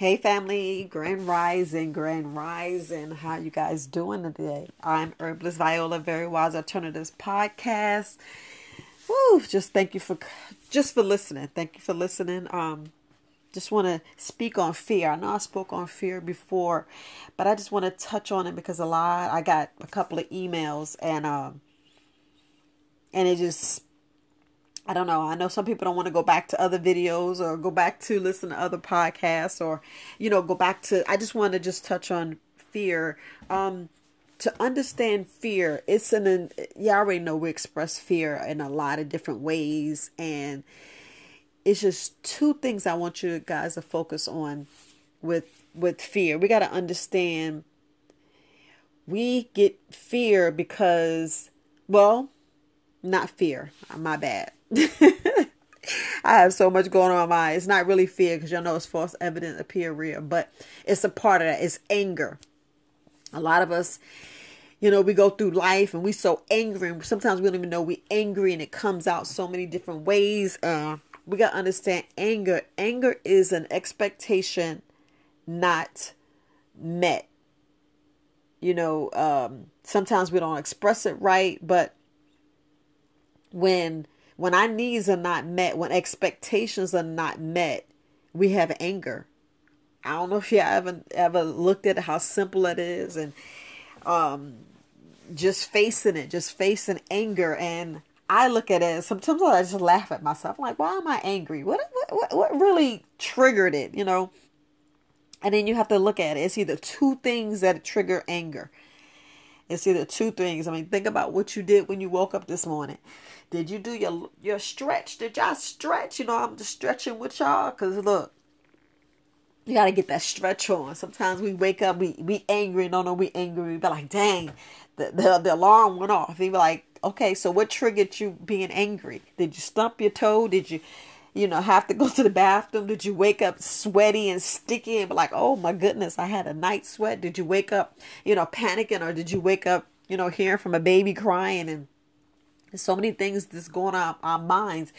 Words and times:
Hey 0.00 0.16
family, 0.16 0.84
Grand 0.84 1.28
Rising, 1.28 1.92
Grand 1.92 2.34
Rising. 2.34 3.10
How 3.10 3.36
you 3.36 3.50
guys 3.50 3.84
doing 3.84 4.22
today? 4.22 4.70
I'm 4.82 5.12
Herbalist 5.20 5.58
Viola, 5.58 5.98
Very 5.98 6.26
Wise 6.26 6.54
Alternatives 6.54 7.12
podcast. 7.18 8.16
Woo! 9.06 9.42
Just 9.42 9.74
thank 9.74 9.92
you 9.92 10.00
for 10.00 10.16
just 10.70 10.94
for 10.94 11.02
listening. 11.02 11.48
Thank 11.54 11.74
you 11.74 11.82
for 11.82 11.92
listening. 11.92 12.46
Um, 12.50 12.92
just 13.52 13.70
want 13.70 13.88
to 13.88 14.00
speak 14.16 14.56
on 14.56 14.72
fear. 14.72 15.10
I 15.10 15.16
know 15.16 15.34
I 15.34 15.36
spoke 15.36 15.70
on 15.70 15.86
fear 15.86 16.22
before, 16.22 16.86
but 17.36 17.46
I 17.46 17.54
just 17.54 17.70
want 17.70 17.84
to 17.84 17.90
touch 17.90 18.32
on 18.32 18.46
it 18.46 18.56
because 18.56 18.78
a 18.78 18.86
lot. 18.86 19.30
I 19.30 19.42
got 19.42 19.68
a 19.82 19.86
couple 19.86 20.18
of 20.18 20.26
emails 20.30 20.96
and 21.02 21.26
um, 21.26 21.60
and 23.12 23.28
it 23.28 23.36
just 23.36 23.82
I 24.90 24.92
don't 24.92 25.06
know. 25.06 25.22
I 25.22 25.36
know 25.36 25.46
some 25.46 25.64
people 25.64 25.84
don't 25.84 25.94
want 25.94 26.06
to 26.06 26.12
go 26.12 26.24
back 26.24 26.48
to 26.48 26.60
other 26.60 26.76
videos 26.76 27.38
or 27.38 27.56
go 27.56 27.70
back 27.70 28.00
to 28.00 28.18
listen 28.18 28.48
to 28.48 28.58
other 28.58 28.76
podcasts 28.76 29.64
or, 29.64 29.80
you 30.18 30.28
know, 30.28 30.42
go 30.42 30.56
back 30.56 30.82
to. 30.82 31.08
I 31.08 31.16
just 31.16 31.32
want 31.32 31.52
to 31.52 31.60
just 31.60 31.84
touch 31.84 32.10
on 32.10 32.38
fear. 32.56 33.16
Um, 33.48 33.88
to 34.38 34.52
understand 34.60 35.28
fear, 35.28 35.84
it's 35.86 36.12
an. 36.12 36.50
You 36.76 36.90
already 36.90 37.20
know 37.20 37.36
we 37.36 37.50
express 37.50 38.00
fear 38.00 38.34
in 38.34 38.60
a 38.60 38.68
lot 38.68 38.98
of 38.98 39.08
different 39.08 39.42
ways, 39.42 40.10
and 40.18 40.64
it's 41.64 41.82
just 41.82 42.20
two 42.24 42.54
things 42.54 42.84
I 42.84 42.94
want 42.94 43.22
you 43.22 43.38
guys 43.38 43.74
to 43.74 43.82
focus 43.82 44.26
on 44.26 44.66
with 45.22 45.62
with 45.72 46.00
fear. 46.00 46.36
We 46.36 46.48
got 46.48 46.60
to 46.60 46.72
understand. 46.72 47.62
We 49.06 49.50
get 49.54 49.78
fear 49.92 50.50
because, 50.50 51.50
well, 51.86 52.30
not 53.04 53.30
fear. 53.30 53.70
My 53.96 54.16
bad 54.16 54.50
I 56.24 56.38
have 56.38 56.52
so 56.52 56.70
much 56.70 56.90
going 56.90 57.10
on 57.10 57.22
in 57.22 57.28
my 57.28 57.36
mind. 57.36 57.56
It's 57.56 57.66
not 57.66 57.86
really 57.86 58.06
fear 58.06 58.36
because 58.36 58.52
y'all 58.52 58.62
know 58.62 58.76
it's 58.76 58.86
false 58.86 59.14
evidence 59.20 59.60
appear 59.60 59.92
real, 59.92 60.20
but 60.20 60.52
it's 60.84 61.02
a 61.04 61.08
part 61.08 61.42
of 61.42 61.48
that. 61.48 61.62
It's 61.62 61.80
anger. 61.88 62.38
A 63.32 63.40
lot 63.40 63.62
of 63.62 63.72
us, 63.72 63.98
you 64.80 64.90
know, 64.90 65.00
we 65.00 65.14
go 65.14 65.30
through 65.30 65.50
life 65.50 65.94
and 65.94 66.02
we 66.02 66.12
so 66.12 66.42
angry. 66.50 66.90
And 66.90 67.04
sometimes 67.04 67.40
we 67.40 67.46
don't 67.46 67.56
even 67.56 67.70
know 67.70 67.82
we 67.82 68.02
angry, 68.10 68.52
and 68.52 68.62
it 68.62 68.70
comes 68.70 69.06
out 69.06 69.26
so 69.26 69.48
many 69.48 69.66
different 69.66 70.02
ways. 70.02 70.58
Uh, 70.62 70.98
we 71.26 71.38
gotta 71.38 71.56
understand 71.56 72.04
anger. 72.16 72.62
Anger 72.78 73.16
is 73.24 73.52
an 73.52 73.66
expectation 73.70 74.82
not 75.46 76.12
met. 76.78 77.26
You 78.60 78.74
know, 78.74 79.10
um, 79.14 79.66
sometimes 79.84 80.30
we 80.30 80.38
don't 80.38 80.58
express 80.58 81.06
it 81.06 81.20
right, 81.20 81.58
but 81.66 81.94
when 83.52 84.06
when 84.40 84.54
our 84.54 84.68
needs 84.68 85.06
are 85.06 85.18
not 85.18 85.44
met, 85.44 85.76
when 85.76 85.92
expectations 85.92 86.94
are 86.94 87.02
not 87.02 87.38
met, 87.38 87.86
we 88.32 88.52
have 88.52 88.74
anger. 88.80 89.26
I 90.02 90.12
don't 90.12 90.30
know 90.30 90.38
if 90.38 90.50
you 90.50 90.60
ever 90.60 91.02
ever 91.10 91.42
looked 91.42 91.84
at 91.84 91.98
how 91.98 92.16
simple 92.16 92.64
it 92.64 92.78
is 92.78 93.18
and 93.18 93.34
um 94.06 94.54
just 95.34 95.70
facing 95.70 96.16
it, 96.16 96.30
just 96.30 96.56
facing 96.56 97.02
anger 97.10 97.54
and 97.54 98.00
I 98.30 98.48
look 98.48 98.70
at 98.70 98.80
it 98.82 99.04
sometimes 99.04 99.42
I 99.42 99.60
just 99.60 99.74
laugh 99.74 100.10
at 100.10 100.22
myself. 100.22 100.56
I'm 100.58 100.64
like, 100.64 100.78
why 100.78 100.94
am 100.94 101.06
I 101.06 101.20
angry? 101.22 101.62
What 101.62 101.80
what 102.08 102.34
what 102.34 102.58
really 102.58 103.04
triggered 103.18 103.74
it, 103.74 103.94
you 103.94 104.04
know? 104.04 104.30
And 105.42 105.52
then 105.52 105.66
you 105.66 105.74
have 105.74 105.88
to 105.88 105.98
look 105.98 106.18
at 106.18 106.38
it. 106.38 106.40
It's 106.40 106.56
either 106.56 106.76
two 106.76 107.16
things 107.16 107.60
that 107.60 107.84
trigger 107.84 108.24
anger. 108.26 108.70
It's 109.70 109.86
either 109.86 110.04
two 110.04 110.32
things. 110.32 110.66
I 110.66 110.72
mean, 110.72 110.86
think 110.86 111.06
about 111.06 111.32
what 111.32 111.56
you 111.56 111.62
did 111.62 111.88
when 111.88 112.00
you 112.00 112.08
woke 112.08 112.34
up 112.34 112.46
this 112.46 112.66
morning. 112.66 112.98
Did 113.50 113.70
you 113.70 113.78
do 113.78 113.92
your 113.92 114.30
your 114.42 114.58
stretch? 114.58 115.18
Did 115.18 115.36
y'all 115.36 115.54
stretch? 115.54 116.18
You 116.18 116.26
know, 116.26 116.36
I'm 116.36 116.56
just 116.56 116.70
stretching 116.70 117.18
with 117.18 117.38
y'all 117.38 117.70
because 117.70 117.96
look, 118.04 118.32
you 119.64 119.74
gotta 119.74 119.92
get 119.92 120.08
that 120.08 120.22
stretch 120.22 120.68
on. 120.70 120.94
Sometimes 120.96 121.40
we 121.40 121.54
wake 121.54 121.82
up, 121.82 121.96
we 121.98 122.16
we 122.18 122.44
angry, 122.48 122.88
no, 122.88 123.02
no, 123.02 123.14
we 123.14 123.30
angry. 123.34 123.72
We 123.72 123.76
be 123.78 123.88
like, 123.88 124.08
dang, 124.08 124.52
the 124.96 125.12
the, 125.12 125.38
the 125.38 125.54
alarm 125.54 125.98
went 125.98 126.12
off. 126.12 126.40
You 126.40 126.50
be 126.50 126.58
like, 126.58 126.84
okay, 127.02 127.34
so 127.34 127.50
what 127.50 127.70
triggered 127.70 128.18
you 128.20 128.38
being 128.44 128.70
angry? 128.70 129.22
Did 129.38 129.54
you 129.54 129.60
stump 129.60 130.00
your 130.00 130.10
toe? 130.10 130.48
Did 130.48 130.70
you, 130.70 130.80
you 131.34 131.46
know, 131.46 131.60
have 131.60 131.86
to 131.88 131.94
go 131.94 132.08
to 132.08 132.22
the 132.22 132.30
bathroom? 132.30 132.86
Did 132.86 133.04
you 133.04 133.14
wake 133.14 133.42
up 133.42 133.60
sweaty 133.62 134.28
and 134.28 134.42
sticky 134.42 134.98
and 134.98 135.08
be 135.08 135.14
like, 135.14 135.30
oh 135.32 135.56
my 135.56 135.72
goodness, 135.72 136.18
I 136.18 136.26
had 136.26 136.46
a 136.46 136.54
night 136.54 136.86
sweat? 136.86 137.20
Did 137.20 137.38
you 137.38 137.44
wake 137.44 137.72
up, 137.72 137.98
you 138.24 138.34
know, 138.34 138.46
panicking, 138.46 139.00
or 139.00 139.12
did 139.12 139.30
you 139.30 139.40
wake 139.40 139.66
up, 139.66 139.86
you 140.08 140.16
know, 140.16 140.28
hearing 140.28 140.58
from 140.58 140.74
a 140.74 140.80
baby 140.80 141.14
crying 141.14 141.68
and 141.68 141.86
so 142.78 142.94
many 142.94 143.10
things 143.12 143.46
that's 143.46 143.68
going 143.68 143.94
on 143.94 144.16
our 144.22 144.38
minds. 144.38 144.92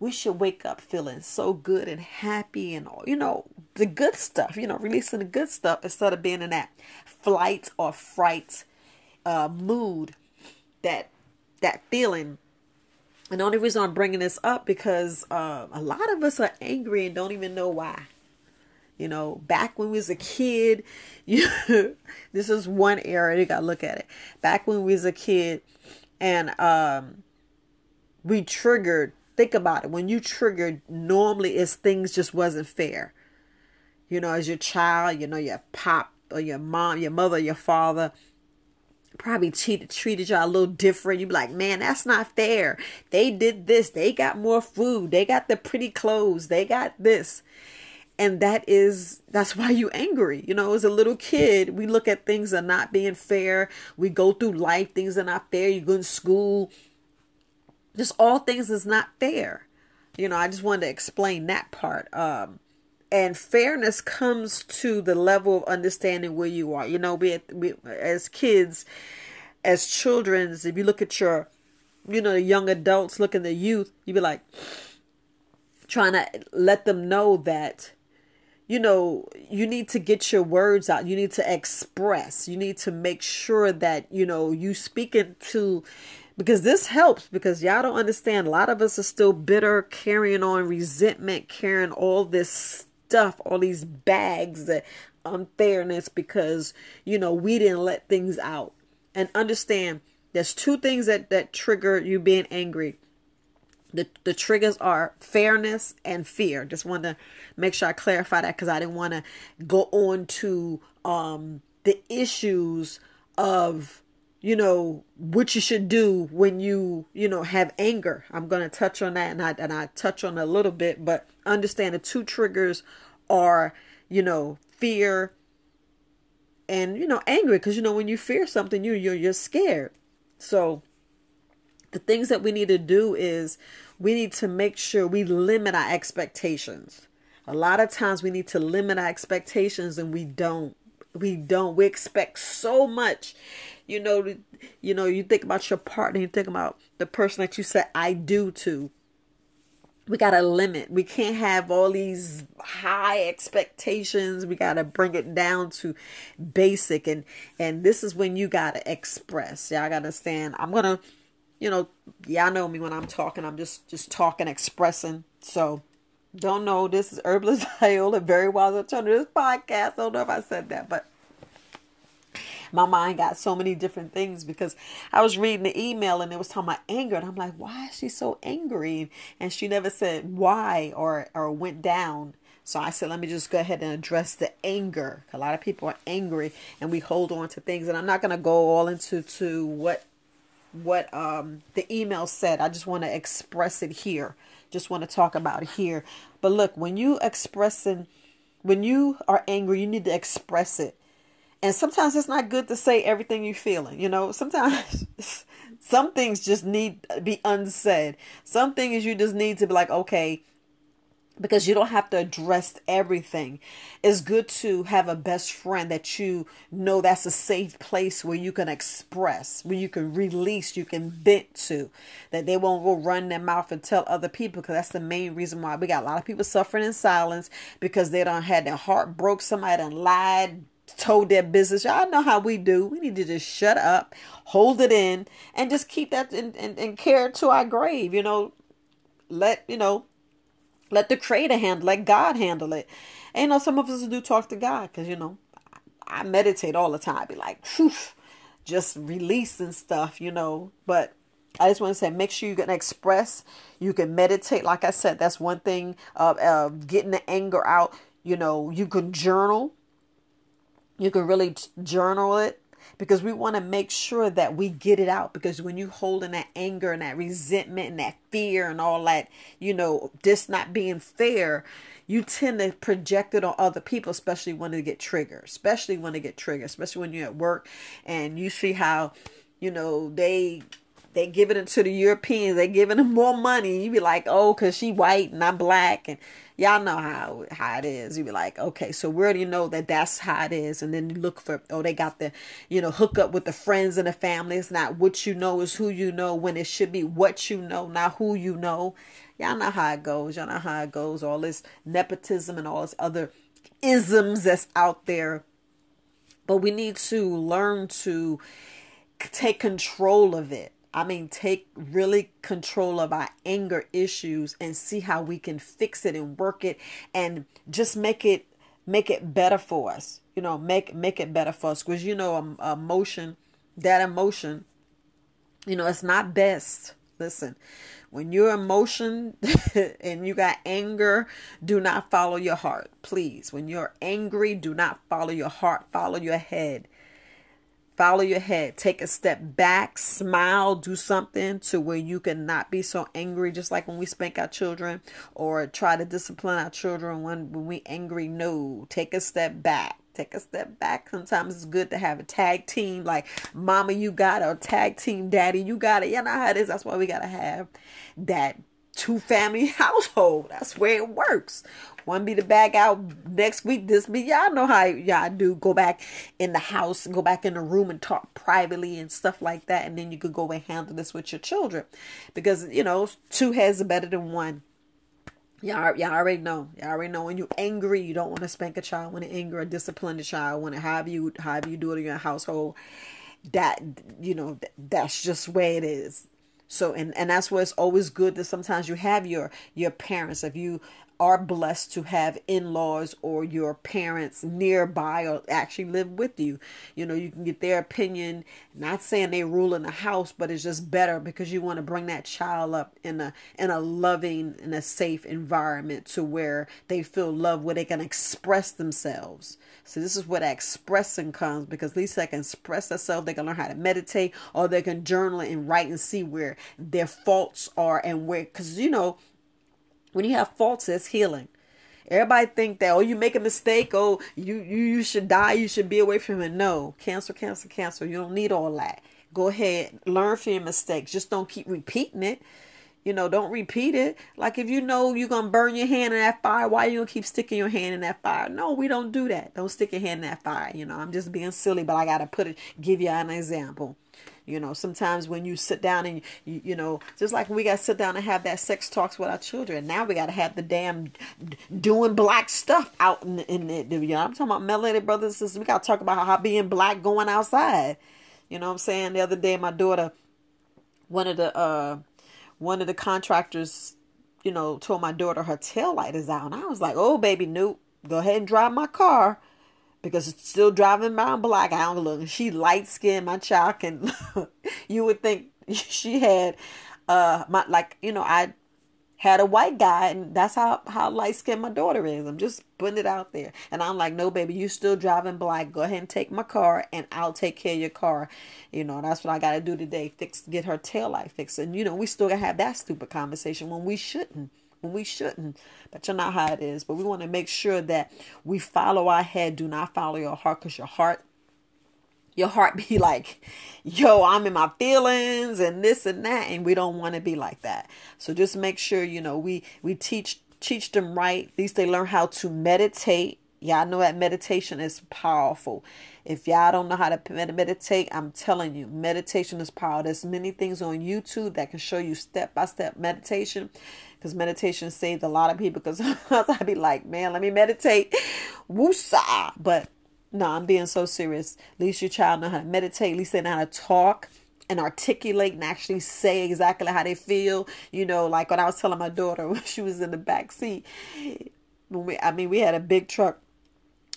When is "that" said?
6.50-6.70, 10.82-11.10, 11.60-11.82, 48.40-48.64, 61.46-61.70, 77.36-77.92, 83.72-84.06, 94.66-94.84, 101.06-101.30, 101.30-101.52, 108.42-108.56, 119.14-119.30, 132.28-132.42, 147.40-147.56, 170.68-170.88, 215.90-216.18, 222.30-222.46, 236.10-236.32, 264.30-264.56, 266.32-266.48, 267.02-267.16, 268.00-268.16, 269.04-269.28, 289.68-289.88, 323.76-324.00, 358.16-358.58, 369.66-369.84, 383.52-383.82, 388.36-388.44, 402.06-402.24, 410.40-410.52, 422.80-422.90, 428.78-429.00, 436.18-436.42, 438.00-438.20, 439.28-439.54, 440.30-440.42, 448.44-448.58, 492.58-492.76, 497.82-498.12, 506.24-506.48, 507.62-507.88, 513.98-514.16, 521.54-521.70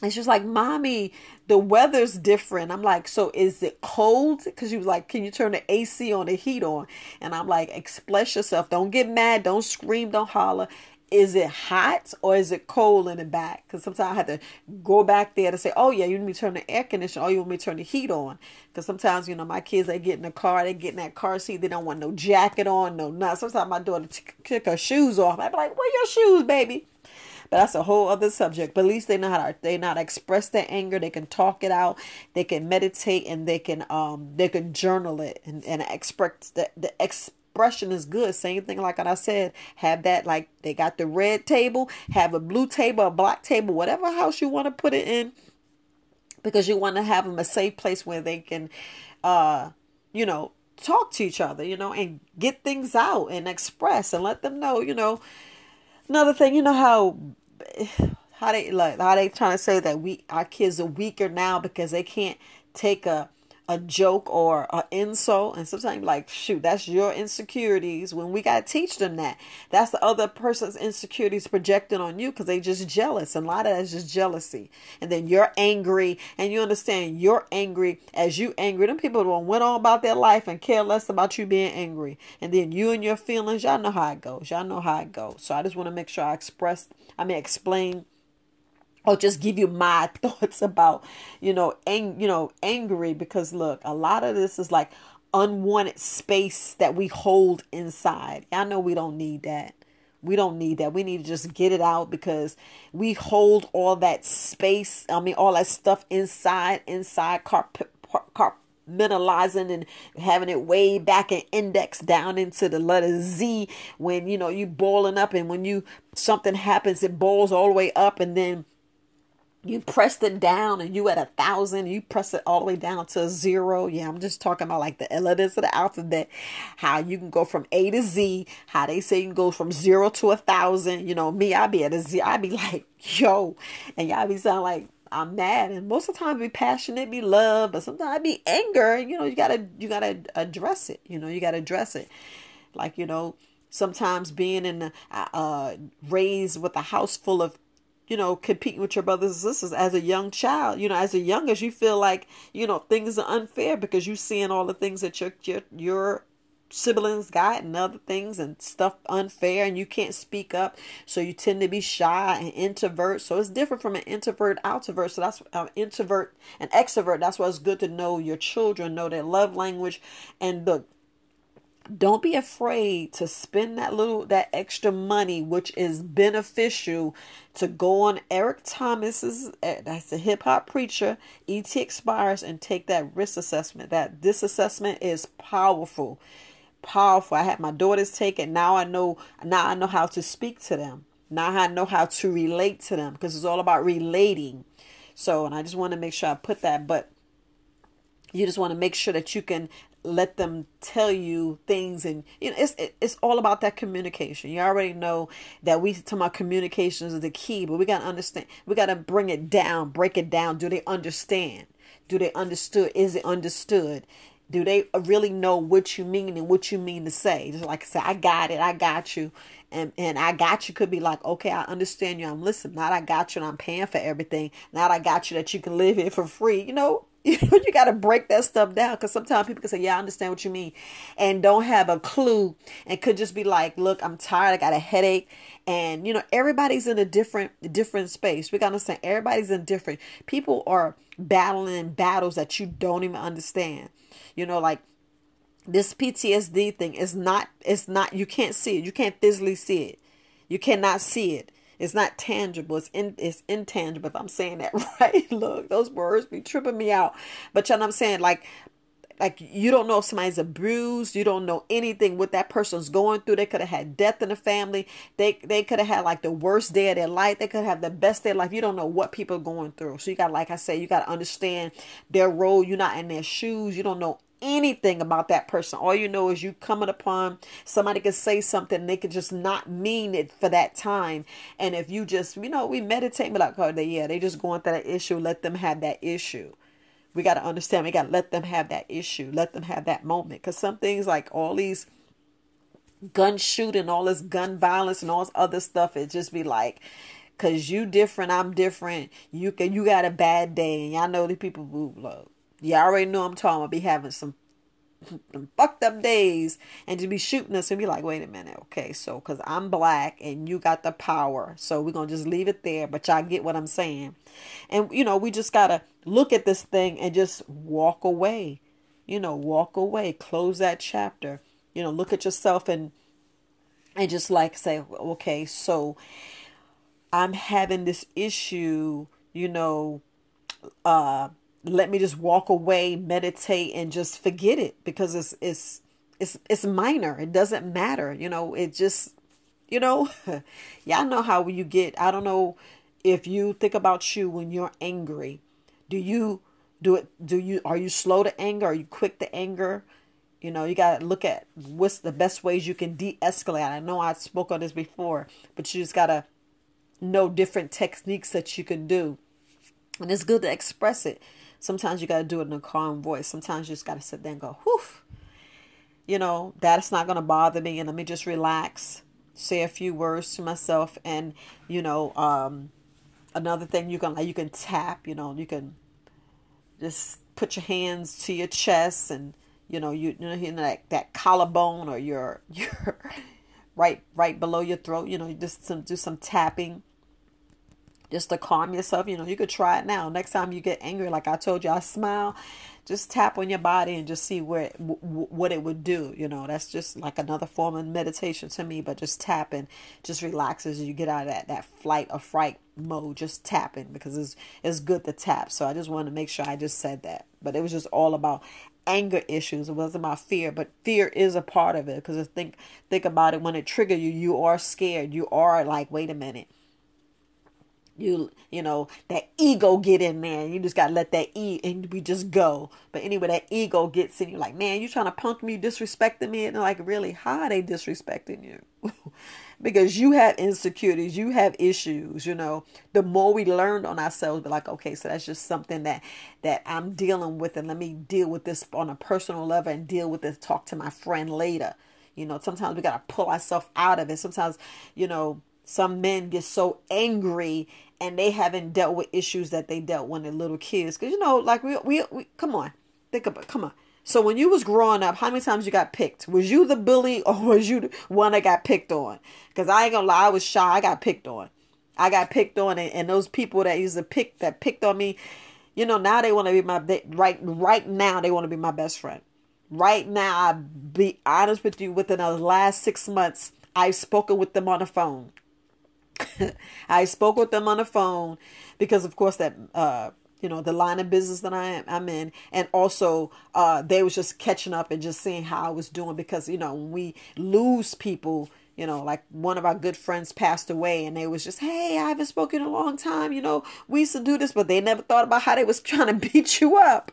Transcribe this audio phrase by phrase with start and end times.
[0.02, 1.14] and she was like, Mommy,
[1.48, 2.72] the weather's different.
[2.72, 4.44] I'm like, So is it cold?
[4.46, 6.88] Because she was like, Can you turn the AC on, the heat on?
[7.20, 8.70] And I'm like, Express yourself.
[8.70, 9.44] Don't get mad.
[9.44, 10.10] Don't scream.
[10.12, 10.68] Don't holler.
[11.12, 13.66] Is it hot or is it cold in the back?
[13.68, 14.40] Because sometimes I have to
[14.82, 17.26] go back there to say, Oh, yeah, you need me to turn the air conditioner.
[17.26, 18.40] or you want me to turn the heat on.
[18.70, 21.14] Because sometimes, you know, my kids, they get in the car, they get in that
[21.14, 23.50] car seat, they don't want no jacket on, no nothing.
[23.50, 25.38] Sometimes my daughter t- kick her shoes off.
[25.38, 26.88] I'd be like, Where your shoes, baby?
[27.52, 28.74] But that's a whole other subject.
[28.74, 30.98] But at least they know how to they not express their anger.
[30.98, 32.00] They can talk it out.
[32.34, 36.70] They can meditate and they can um they can journal it and, and express the,
[36.78, 38.34] the expression is good.
[38.36, 42.40] Same thing like I said, have that like they got the red table, have a
[42.40, 45.34] blue table, a black table, whatever house you want to put it in.
[46.44, 48.70] Because you want to have them a safe place where they can
[49.26, 49.72] uh
[50.14, 54.24] you know talk to each other, you know, and get things out and express and
[54.24, 55.20] let them know, you know.
[56.10, 57.18] Another thing, you know how
[58.34, 61.60] how they like how they trying to say that we our kids are weaker now
[61.60, 62.38] because they can't
[62.74, 63.30] take a
[63.72, 68.66] a joke or an insult and sometimes like shoot that's your insecurities when we got
[68.66, 69.40] to teach them that.
[69.70, 73.66] That's the other person's insecurities projecting on you because they just jealous and a lot
[73.66, 74.70] of that is just jealousy.
[75.00, 78.88] And then you're angry and you understand you're angry as you angry.
[78.88, 82.20] Them people don't went on about their life and care less about you being angry.
[82.42, 84.50] And then you and your feelings y'all know how it goes.
[84.52, 85.38] Y'all know how it goes.
[85.40, 88.06] So i just want to make sure i express i mean explain
[89.06, 91.04] or just give you my thoughts about
[91.40, 94.92] you know ang- you know angry because look a lot of this is like
[95.34, 98.46] unwanted space that we hold inside.
[98.52, 99.74] I know we don't need that.
[100.22, 100.94] We don't need that.
[100.94, 102.58] We need to just get it out because
[102.94, 107.90] we hold all that space i mean all that stuff inside inside carp-
[108.36, 109.86] compartmentalizing and
[110.18, 113.68] having it way back and index down into the letter Z
[113.98, 115.84] when you know you boiling up and when you
[116.16, 118.66] something happens it boils all the way up and then
[119.64, 122.76] you pressed it down and you at a thousand you press it all the way
[122.76, 123.88] down to zero.
[123.88, 126.30] Yeah i'm just talking about like the letters of the alphabet
[126.78, 129.72] how you can go from a to z how they say you can go from
[129.72, 131.08] zero to a thousand.
[131.08, 132.86] You know me i'd be at a z i'd be like
[133.20, 133.56] yo
[133.98, 135.72] and y'all be sound like i'm mad.
[135.72, 138.98] And most of the time be passionate be love but sometimes i be anger.
[138.98, 141.02] You know you gotta you gotta address it.
[141.06, 142.10] You know you gotta address it.
[142.74, 143.36] Like you know
[143.70, 145.76] sometimes being in the uh
[146.10, 147.58] raised with a house full of
[148.12, 150.82] you know, competing with your brothers and sisters as a young child.
[150.82, 154.18] You know, as a youngest, you feel like you know things are unfair because you're
[154.18, 156.26] seeing all the things that your your your
[156.70, 160.78] siblings got and other things and stuff unfair and you can't speak up.
[161.06, 163.22] So you tend to be shy and introvert.
[163.22, 165.12] So it's different from an introvert outrovert.
[165.12, 167.22] So that's uh, introvert and extrovert.
[167.22, 170.02] That's why it's good to know your children know their love language
[170.42, 170.84] and the
[171.98, 177.16] don't be afraid to spend that little that extra money which is beneficial
[177.54, 181.18] to go on eric thomas's eh, that's a hip-hop preacher
[181.48, 183.90] ET Inspires and take that risk assessment.
[183.90, 186.20] That this assessment is powerful
[186.82, 187.38] powerful.
[187.38, 188.50] I had my daughters take it.
[188.50, 191.06] Now i know now i know how to speak to them.
[191.30, 194.66] Now i know how to relate to them because it's all about relating.
[195.14, 197.12] So and i just want to make sure i put that but
[198.34, 199.70] you just want to make sure that you can
[200.04, 204.60] let them tell you things and you know it's it's all about that communication you
[204.60, 205.30] already know
[205.62, 208.88] that we talk about communications is the key but we got to understand we got
[208.88, 211.68] to bring it down break it down do they understand
[212.08, 214.06] do they understood is it understood
[214.50, 217.84] do they really know what you mean and what you mean to say just like
[217.84, 219.32] i said i got it i got you
[219.72, 222.28] and and I got you could be like, okay, I understand you.
[222.28, 222.76] I'm listening.
[222.76, 224.52] Now I got you and I'm paying for everything.
[224.74, 226.62] Now I got you that you can live here for free.
[226.62, 229.70] You know, you know, you got to break that stuff down because sometimes people can
[229.70, 230.72] say, "Yeah, I understand what you mean,"
[231.18, 232.56] and don't have a clue,
[232.88, 234.54] and could just be like, "Look, I'm tired.
[234.54, 235.30] I got a headache,"
[235.68, 238.52] and you know, everybody's in a different different space.
[238.52, 240.00] We got to understand everybody's in different.
[240.26, 243.90] People are battling battles that you don't even understand.
[244.36, 244.80] You know, like
[245.68, 247.50] this PTSD thing is not.
[247.62, 248.14] It's not.
[248.14, 248.84] You can't see it.
[248.84, 250.00] You can't physically see it.
[250.48, 251.52] You cannot see it
[251.82, 252.78] it's not tangible.
[252.78, 254.08] It's in, it's intangible.
[254.08, 254.72] If I'm saying that
[255.02, 257.16] right, look, those words be tripping me out.
[257.54, 258.20] But you know what I'm saying?
[258.20, 258.46] Like,
[259.20, 261.16] like you don't know if somebody's abused.
[261.16, 263.38] You don't know anything what that person's going through.
[263.38, 264.88] They could have had death in the family.
[265.18, 267.40] They they could have had like the worst day of their life.
[267.40, 268.54] They could have the best day of life.
[268.54, 269.98] You don't know what people are going through.
[269.98, 271.72] So you got, like I said, you got to understand
[272.12, 272.64] their role.
[272.64, 273.76] You're not in their shoes.
[273.76, 275.80] You don't know anything about that person.
[275.80, 279.70] All you know is you coming upon somebody could say something, they could just not
[279.70, 281.26] mean it for that time.
[281.60, 284.40] And if you just, you know, we meditate, be like, oh, they, yeah, they just
[284.40, 285.18] going through that issue.
[285.18, 286.54] Let them have that issue.
[287.14, 287.86] We got to understand.
[287.86, 289.32] We got to let them have that issue.
[289.34, 290.42] Let them have that moment.
[290.42, 291.86] Because some things like all these
[293.14, 296.80] gun shooting, all this gun violence, and all this other stuff, it just be like,
[297.38, 299.12] cause you different, I'm different.
[299.32, 301.94] You can, you got a bad day, and y'all know the people who
[302.62, 304.36] you already know I'm talking about be having some,
[305.34, 308.58] some fucked up days and to be shooting us and be like, wait a minute,
[308.64, 312.48] okay, so because I'm black and you got the power, so we're gonna just leave
[312.48, 314.16] it there, but y'all get what I'm saying.
[314.70, 318.62] And you know, we just gotta look at this thing and just walk away.
[319.08, 321.42] You know, walk away, close that chapter.
[321.74, 322.92] You know, look at yourself and
[323.96, 325.98] and just like say, okay, so
[327.12, 330.02] I'm having this issue, you know,
[330.86, 331.30] uh
[331.64, 335.82] let me just walk away, meditate, and just forget it because it's it's
[336.20, 337.20] it's it's minor.
[337.20, 338.14] It doesn't matter.
[338.14, 339.14] You know, it just
[339.68, 340.10] you know,
[340.86, 342.00] y'all know how you get.
[342.00, 342.58] I don't know
[343.04, 345.42] if you think about you when you're angry.
[345.90, 346.42] Do you
[346.82, 347.08] do it?
[347.24, 348.68] Do you are you slow to anger?
[348.68, 349.84] Are you quick to anger?
[350.42, 353.70] You know, you got to look at what's the best ways you can de-escalate.
[353.70, 356.26] I know I spoke on this before, but you just got to
[357.00, 359.20] know different techniques that you can do.
[360.00, 361.22] And it's good to express it.
[361.62, 363.28] Sometimes you got to do it in a calm voice.
[363.28, 364.82] Sometimes you just got to sit there and go, whew.
[366.08, 367.80] You know, that's not going to bother me.
[367.80, 369.04] And let me just relax,
[369.36, 370.98] say a few words to myself.
[371.06, 371.36] And,
[371.68, 372.72] you know, um,
[373.36, 375.76] another thing you can, like, you can tap, you know, you can
[376.80, 379.36] just put your hands to your chest and,
[379.70, 382.98] you know, you, you know, you that, that collarbone or your, your,
[383.76, 386.82] right, right below your throat, you know, just some, do some tapping
[388.12, 389.08] just to calm yourself.
[389.08, 390.10] You know, you could try it now.
[390.10, 392.36] Next time you get angry, like I told you, I smile.
[392.86, 396.14] Just tap on your body and just see where w- what it would do.
[396.18, 398.82] You know, that's just like another form of meditation to me.
[398.82, 399.68] But just tapping
[400.04, 403.18] just relaxes you get out of that that flight or fright mode.
[403.18, 405.52] Just tapping because it's it's good to tap.
[405.52, 407.26] So I just wanted to make sure I just said that.
[407.42, 408.44] But it was just all about
[408.88, 409.70] anger issues.
[409.70, 412.56] It wasn't about fear, but fear is a part of it because think
[412.90, 415.14] think about it when it trigger you, you are scared.
[415.14, 416.48] You are like, wait a minute
[418.02, 421.92] you you know that ego get in there you just gotta let that e and
[421.94, 422.70] we just go.
[422.92, 426.30] But anyway that ego gets in you like man you trying to punk me disrespecting
[426.30, 427.12] me and like really?
[427.12, 428.92] How are they disrespecting you?
[429.62, 432.64] Because you have insecurities you have issues you know.
[432.94, 436.04] The more we learned on ourselves be like okay so that's just something that
[436.42, 439.88] that i'm dealing with and let me deal with this on a personal level and
[439.88, 441.76] deal with this talk to my friend later.
[442.16, 444.18] You know sometimes we gotta pull ourselves out of it.
[444.18, 444.58] Sometimes
[444.96, 447.68] you know some men get so angry
[448.02, 450.98] and they haven't dealt with issues that they dealt when they're little kids.
[450.98, 452.74] Because you know, like we, we we come on,
[453.12, 453.72] think about come on.
[454.04, 456.28] So when you was growing up, how many times you got picked?
[456.28, 459.20] Was you the bully or was you the one that got picked on?
[459.50, 460.68] Because I ain't gonna lie, I was shy.
[460.68, 461.50] I got picked on.
[461.96, 464.98] I got picked on, and, and those people that used to pick that picked on
[464.98, 465.18] me,
[465.76, 468.50] you know, now they want to be my they, right right now they want to
[468.50, 469.22] be my best friend.
[469.70, 471.92] Right now, I be honest with you.
[471.92, 475.32] Within the last six months, I've spoken with them on the phone.
[476.90, 478.38] I spoke with them on the phone
[478.78, 482.10] because, of course, that uh, you know the line of business that I am I'm
[482.10, 485.90] in, and also uh, they was just catching up and just seeing how I was
[485.90, 488.50] doing because you know when we lose people.
[488.78, 492.00] You know, like one of our good friends passed away, and they was just, "Hey,
[492.00, 493.34] I haven't spoken in a long time.
[493.34, 495.82] You know, we used to do this, but they never thought about how they was
[495.82, 497.12] trying to beat you up."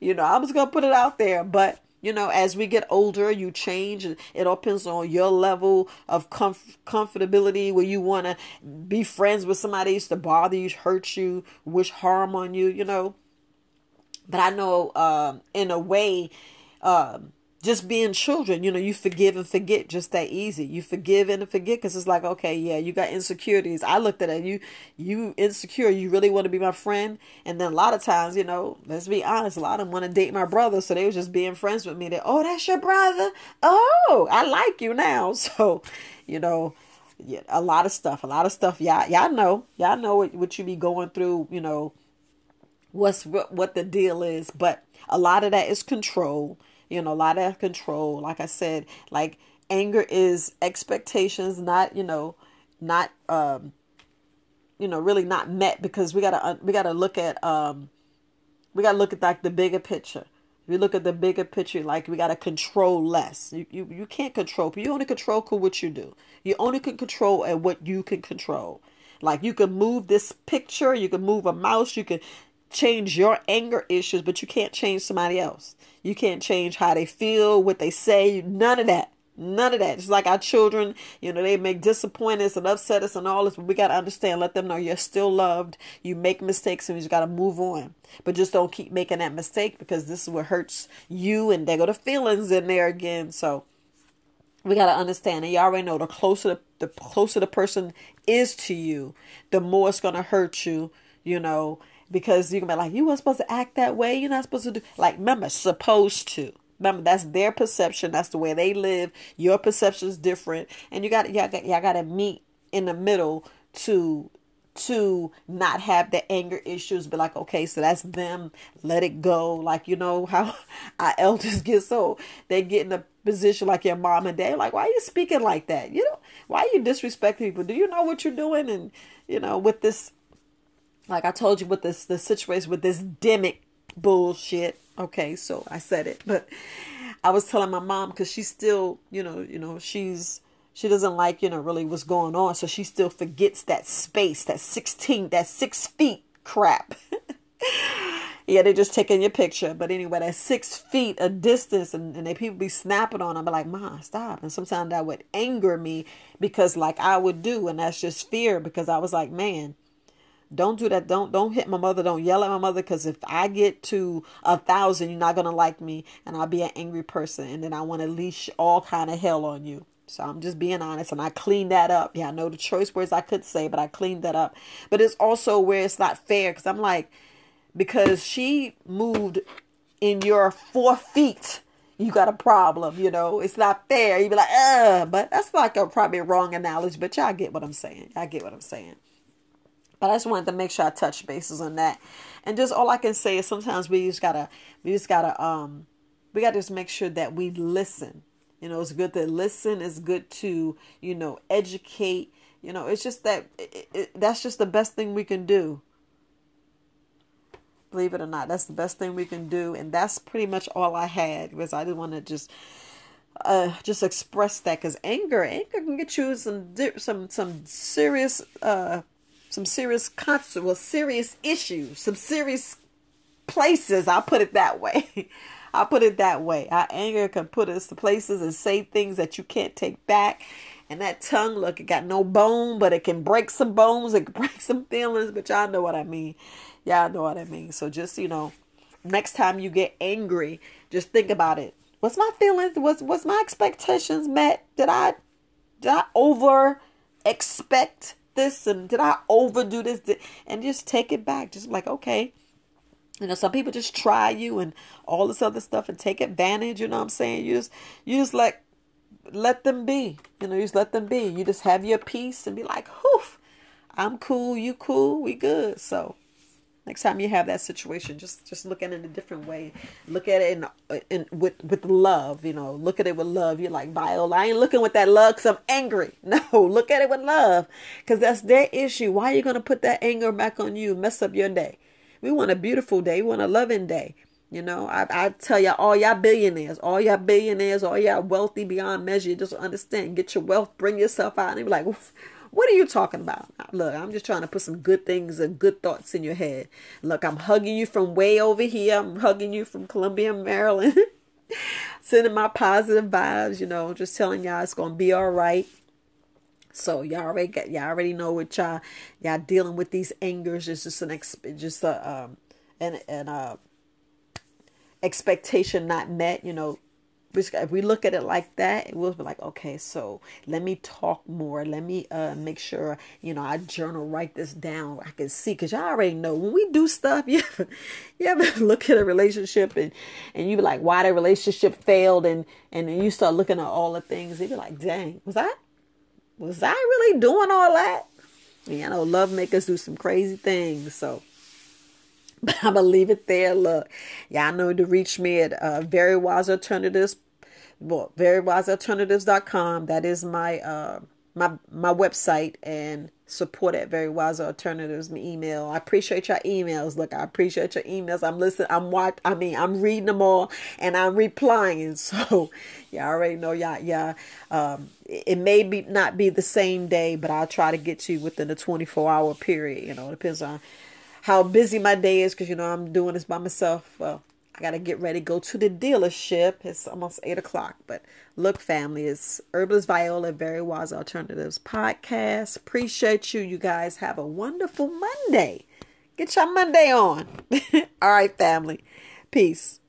[0.00, 2.86] You know, I was gonna put it out there, but you know, as we get
[2.90, 4.04] older, you change.
[4.04, 9.56] It depends on your level of comf- comfortability where you want to be friends with
[9.56, 13.14] somebody used to bother you, hurt you, wish harm on you, you know.
[14.28, 16.28] But I know, um, in a way,
[16.82, 17.32] um,
[17.64, 20.66] just being children, you know, you forgive and forget just that easy.
[20.66, 23.82] You forgive and forget because it's like, okay, yeah, you got insecurities.
[23.82, 24.60] I looked at it, you,
[24.98, 25.88] you insecure.
[25.88, 28.76] You really want to be my friend, and then a lot of times, you know,
[28.86, 31.14] let's be honest, a lot of them want to date my brother, so they was
[31.14, 32.10] just being friends with me.
[32.10, 33.30] That oh, that's your brother.
[33.62, 35.32] Oh, I like you now.
[35.44, 35.82] So,
[36.26, 36.74] you know,
[37.18, 38.80] yeah, a lot of stuff, a lot of stuff.
[38.80, 41.48] Y'all, y'all know, y'all know what, what you be going through.
[41.50, 41.92] You know,
[42.92, 47.12] what's what, what the deal is, but a lot of that is control you know,
[47.12, 48.20] a lot of control.
[48.20, 49.38] Like I said, like
[49.70, 52.36] anger is expectations not, you know,
[52.80, 53.72] not um
[54.78, 57.90] you know, really not met because we got to we got to look at um
[58.74, 60.24] we got to look at like the bigger picture.
[60.66, 63.52] If you look at the bigger picture, like we got to control less.
[63.52, 64.72] You, you you can't control.
[64.76, 66.16] You only control what you do.
[66.42, 68.80] You only can control at what you can control.
[69.20, 72.20] Like you can move this picture, you can move a mouse, you can
[72.74, 75.74] change your anger issues, but you can't change somebody else.
[76.02, 79.10] You can't change how they feel, what they say, none of that.
[79.36, 79.98] None of that.
[79.98, 83.44] Just like our children, you know, they make disappoint us and upset us and all
[83.44, 85.76] this, but we got to understand, let them know you're still loved.
[86.02, 87.94] You make mistakes and you just got to move on.
[88.22, 91.76] But just don't keep making that mistake because this is what hurts you and they
[91.76, 93.32] go the feelings in there again.
[93.32, 93.64] So
[94.62, 97.92] we got to understand, and you already know the closer the, the closer the person
[98.26, 99.14] is to you,
[99.50, 100.90] the more it's going to hurt you,
[101.22, 101.80] you know,
[102.14, 104.14] because you can be like, you weren't supposed to act that way.
[104.14, 106.52] You're not supposed to do like remember, supposed to.
[106.78, 108.12] Remember, that's their perception.
[108.12, 109.10] That's the way they live.
[109.36, 112.94] Your perception is different, and you got y'all got y'all got to meet in the
[112.94, 114.30] middle to
[114.74, 117.08] to not have the anger issues.
[117.08, 118.52] Be like, okay, so that's them.
[118.84, 119.56] Let it go.
[119.56, 120.54] Like you know how
[121.00, 124.56] our elders get so they get in a position like your mom and dad.
[124.56, 125.90] Like, why are you speaking like that?
[125.90, 127.64] You know, why are you disrespecting people?
[127.64, 128.70] Do you know what you're doing?
[128.70, 128.92] And
[129.26, 130.12] you know, with this
[131.08, 133.58] like I told you with this the situation with this demic
[133.96, 134.80] bullshit.
[134.98, 136.48] Okay, so I said it, but
[137.22, 140.40] I was telling my mom because she's still, you know, you know, she's
[140.72, 144.44] she doesn't like, you know, really what's going on, so she still forgets that space,
[144.44, 146.94] that sixteen, that six feet crap.
[148.46, 149.74] yeah, they're just taking your picture.
[149.74, 153.42] But anyway, that six feet of distance and, and they people be snapping on.
[153.44, 154.42] Be like, Ma, stop.
[154.42, 156.04] And sometimes that would anger me
[156.40, 159.74] because like I would do, and that's just fear because I was like, man,
[160.54, 161.06] don't do that.
[161.06, 162.02] Don't don't hit my mother.
[162.02, 165.50] Don't yell at my mother because if I get to a thousand, you're not gonna
[165.50, 168.80] like me, and I'll be an angry person, and then I want to leash all
[168.80, 169.86] kind of hell on you.
[170.06, 172.16] So I'm just being honest, and I cleaned that up.
[172.16, 174.54] Yeah, I know the choice words I could say, but I cleaned that up.
[174.90, 177.10] But it's also where it's not fair because I'm like,
[177.76, 179.40] because she moved
[180.00, 181.60] in your four feet
[181.98, 183.40] you got a problem, you know.
[183.40, 184.18] It's not fair.
[184.18, 187.62] You be like, uh, but that's like a probably wrong analogy, but y'all get what
[187.62, 188.12] I'm saying.
[188.16, 188.96] I get what I'm saying.
[190.04, 191.98] But I just wanted to make sure I touch bases on that.
[192.42, 194.50] And just all I can say is sometimes we just gotta
[194.82, 195.86] we just gotta um
[196.34, 198.22] we gotta just make sure that we listen.
[198.60, 202.34] You know, it's good to listen, it's good to, you know, educate.
[202.60, 205.80] You know, it's just that it, it, that's just the best thing we can do.
[207.90, 210.68] Believe it or not, that's the best thing we can do, and that's pretty much
[210.76, 212.52] all I had because I didn't want to just
[213.42, 219.00] uh just express that because anger anger can get you some some some serious uh
[219.54, 222.76] some serious consequences, well, serious issues, some serious
[223.46, 224.08] places.
[224.08, 225.28] I'll put it that way.
[225.74, 226.68] I'll put it that way.
[226.70, 230.42] Our anger can put us to places and say things that you can't take back.
[230.90, 234.26] And that tongue, look, it got no bone, but it can break some bones, it
[234.26, 236.34] can break some feelings, but y'all know what I mean.
[236.84, 237.72] Y'all know what I mean.
[237.72, 238.52] So just, you know,
[239.04, 241.74] next time you get angry, just think about it.
[242.00, 242.72] What's my feelings?
[242.76, 244.66] What's what's my expectations met?
[244.76, 245.14] Did I
[245.80, 246.80] did I over
[247.24, 250.00] expect this and did I overdo this?
[250.46, 251.52] And just take it back.
[251.52, 252.32] Just like, okay.
[253.20, 254.72] You know, some people just try you and
[255.06, 257.44] all this other stuff and take advantage, you know what I'm saying?
[257.44, 257.70] You just
[258.04, 258.62] you just let
[259.32, 260.18] let them be.
[260.40, 261.24] You know, you just let them be.
[261.24, 263.22] You just have your peace and be like, whew,
[263.94, 265.80] I'm cool, you cool, we good.
[265.80, 266.16] So
[266.86, 269.72] Next time you have that situation, just just look at it in a different way.
[270.06, 270.66] Look at it in,
[271.08, 272.44] in with with love.
[272.44, 273.58] You know, look at it with love.
[273.58, 274.36] You're like Viola.
[274.36, 276.12] Oh, I ain't looking with that love because I'm angry.
[276.22, 277.66] No, look at it with love
[278.00, 279.12] because that's their issue.
[279.12, 280.94] Why are you gonna put that anger back on you?
[280.94, 281.78] Mess up your day.
[282.20, 283.22] We want a beautiful day.
[283.22, 284.14] We want a loving day.
[284.50, 288.64] You know, I, I tell y'all, all y'all billionaires, all y'all billionaires, all y'all wealthy
[288.64, 291.86] beyond measure, just understand, get your wealth, bring yourself out, and be like,
[292.54, 293.48] what are you talking about?
[293.72, 296.68] Look, I'm just trying to put some good things and good thoughts in your head.
[297.02, 298.98] Look, I'm hugging you from way over here.
[298.98, 300.96] I'm hugging you from Columbia, Maryland.
[302.00, 305.66] Sending my positive vibes, you know, just telling y'all it's gonna be all right.
[306.72, 308.80] So y'all already got y'all already know what y'all
[309.20, 310.68] y'all dealing with these angers.
[310.68, 311.18] It's just an
[311.56, 312.36] just a um
[312.80, 313.56] and and uh
[315.02, 316.44] expectation not met.
[316.44, 316.78] You know,
[317.36, 320.76] if we look at it like that, it will be like, okay, so let me
[320.82, 321.64] talk more.
[321.64, 325.00] Let me uh, make sure, you know, I journal, write this down.
[325.04, 327.68] I can see, because y'all already know when we do stuff, you ever,
[328.18, 329.92] you ever look at a relationship and,
[330.34, 332.26] and you be like, why the relationship failed?
[332.26, 335.36] And, and then you start looking at all the things, you be like, dang, was
[335.36, 335.52] I,
[336.38, 338.06] was I really doing all that?
[338.66, 340.94] And, you know, love make us do some crazy things.
[340.94, 341.22] So,
[342.42, 343.54] but I'm gonna leave it there.
[343.54, 343.88] Look,
[344.28, 347.16] y'all know to reach me at uh, Very Wise Alternatives
[347.84, 349.86] well, verywisealternatives.com.
[349.86, 351.00] That is my uh
[351.34, 355.66] my my website and support at very wise alternatives my email.
[355.66, 356.96] I appreciate your emails.
[356.96, 358.26] Look i appreciate your emails.
[358.26, 361.96] I'm listening i'm watch i mean i'm reading them all and i'm replying.
[362.04, 362.50] So
[362.90, 364.14] yeah i already know y'all yeah
[364.50, 368.14] um it may be not be the same day but i'll try to get to
[368.14, 369.84] you within a 24 hour period.
[369.84, 370.60] You know it depends on
[371.22, 373.90] how busy my day is because you know i'm doing this by myself.
[373.98, 374.22] Well
[374.56, 376.56] I got to get ready, go to the dealership.
[376.62, 377.76] It's almost eight o'clock.
[377.86, 378.04] But
[378.36, 382.56] look, family, it's Herbalist Viola, Very Wise Alternatives podcast.
[382.56, 383.40] Appreciate you.
[383.40, 385.64] You guys have a wonderful Monday.
[386.16, 387.26] Get your Monday on.
[388.00, 388.84] All right, family.
[389.32, 389.80] Peace.